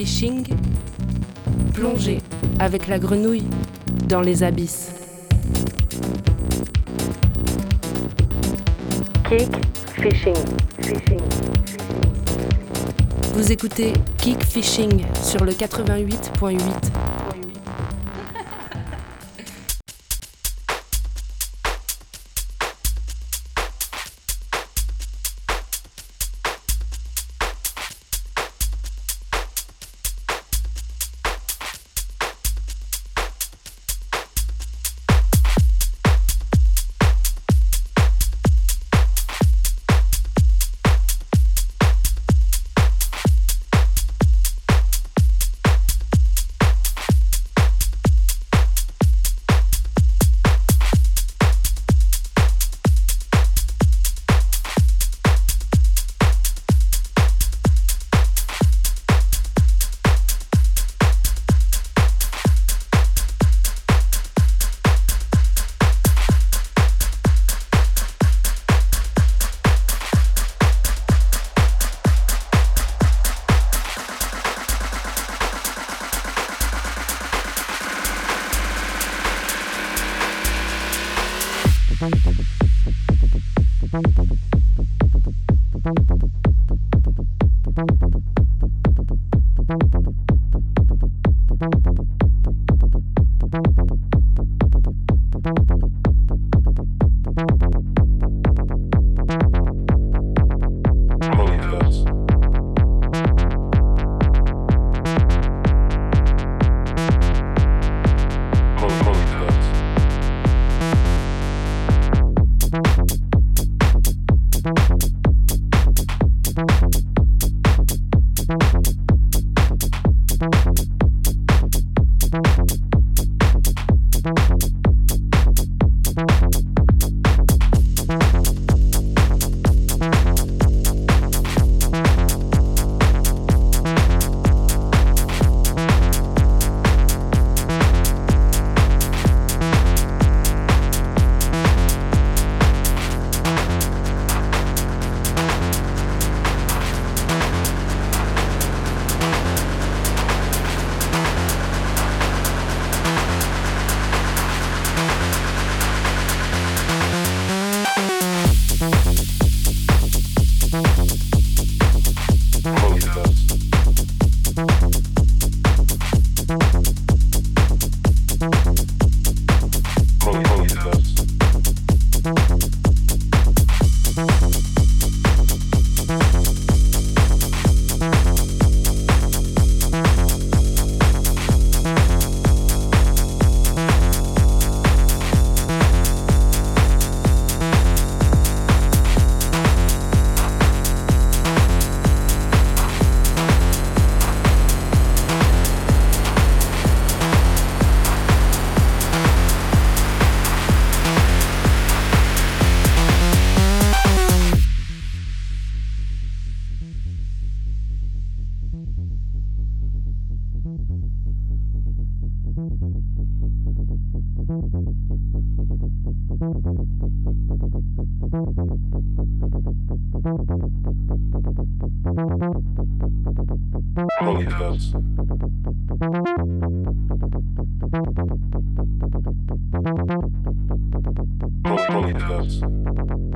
Fishing, 0.00 0.46
plongez 1.74 2.22
avec 2.58 2.88
la 2.88 2.98
grenouille 2.98 3.44
dans 4.08 4.22
les 4.22 4.42
abysses. 4.42 4.92
Kick 9.28 9.50
Fishing. 10.00 10.34
Vous 13.34 13.52
écoutez 13.52 13.92
Kick 14.16 14.42
Fishing 14.42 15.04
sur 15.22 15.44
le 15.44 15.52
88.8. 15.52 16.89
Holy 224.20 224.46
Herbs. 224.46 224.94
Holy 231.66 232.14
Herbs. 232.14 233.29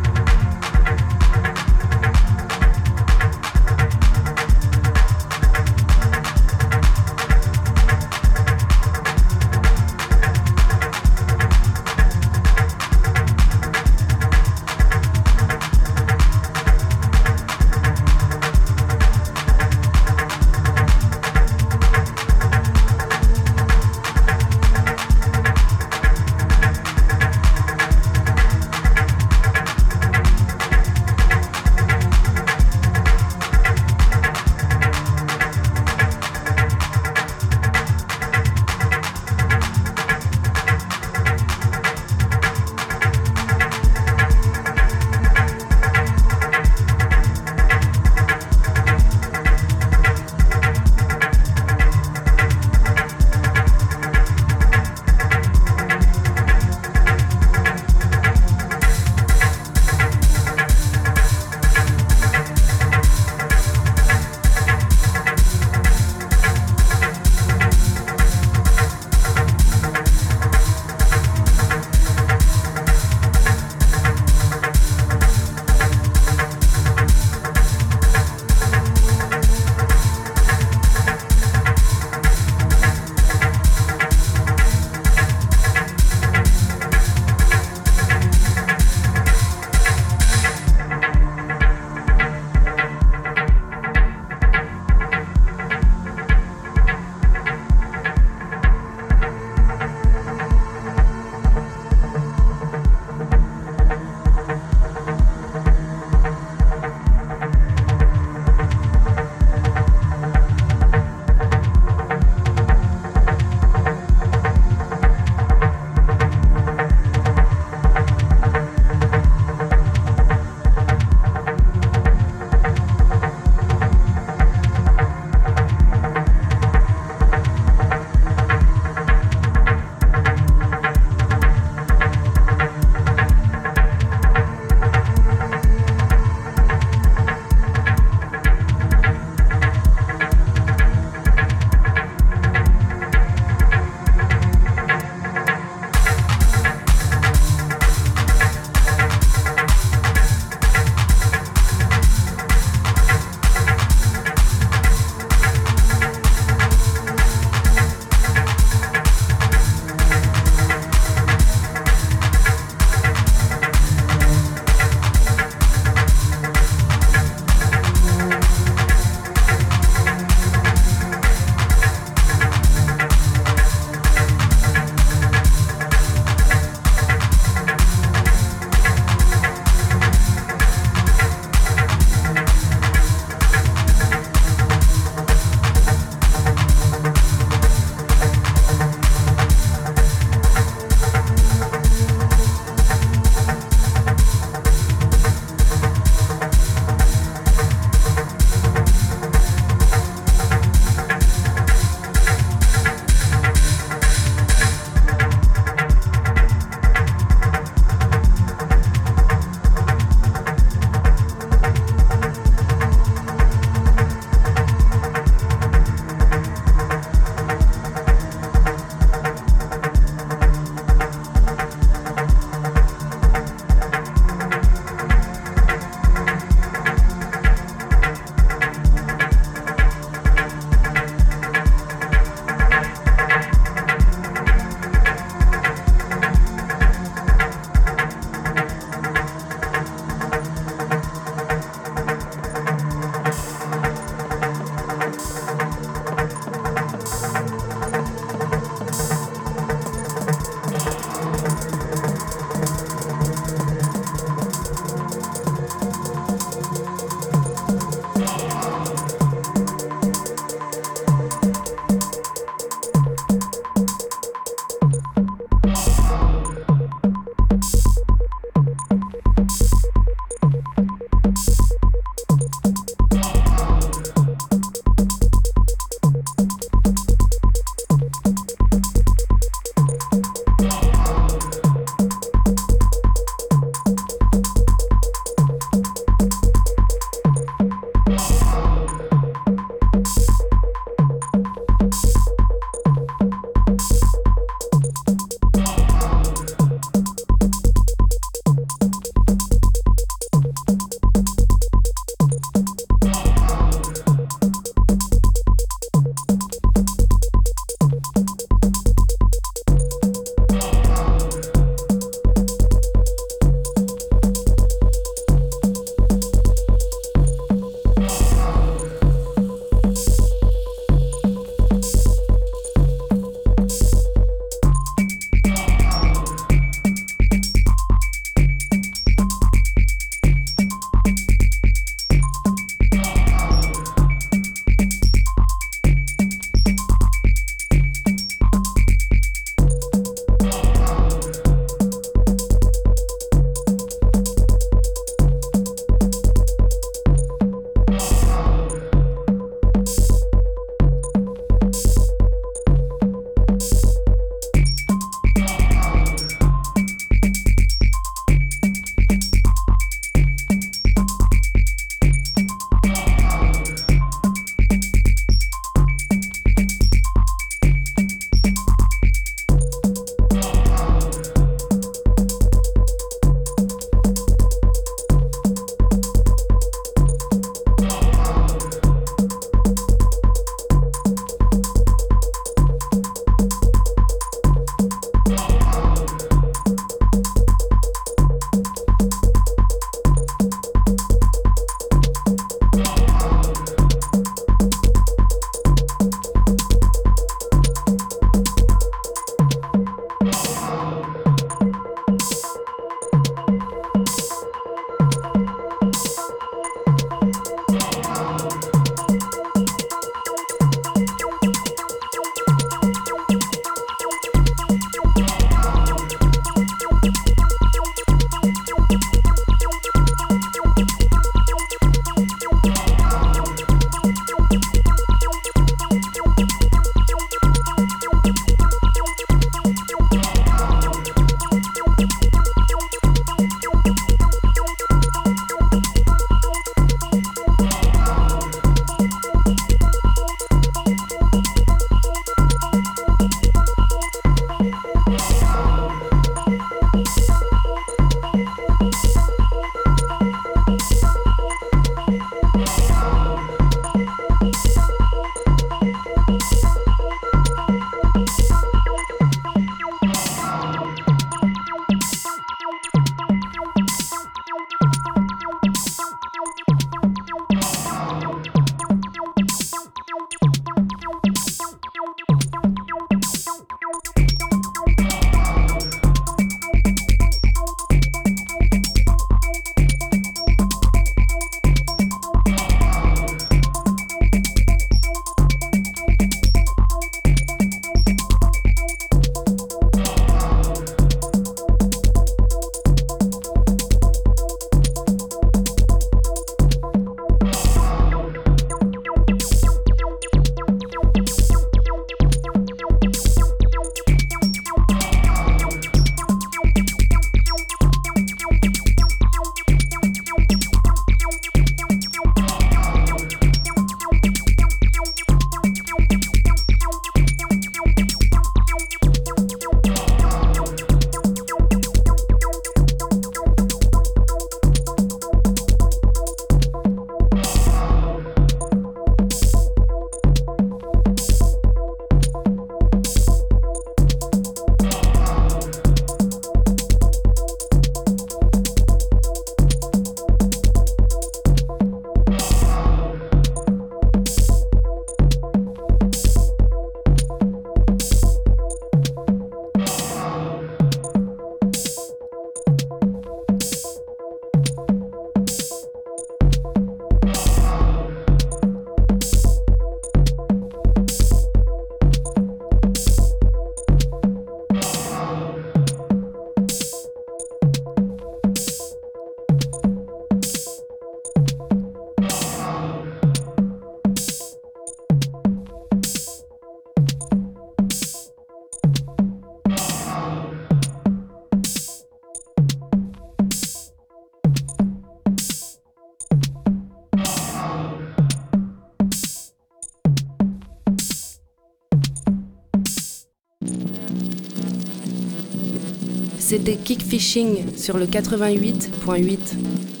Kickfishing 597.11 597.75
sur 597.75 597.97
le 597.97 598.05
88.8. 598.05 600.00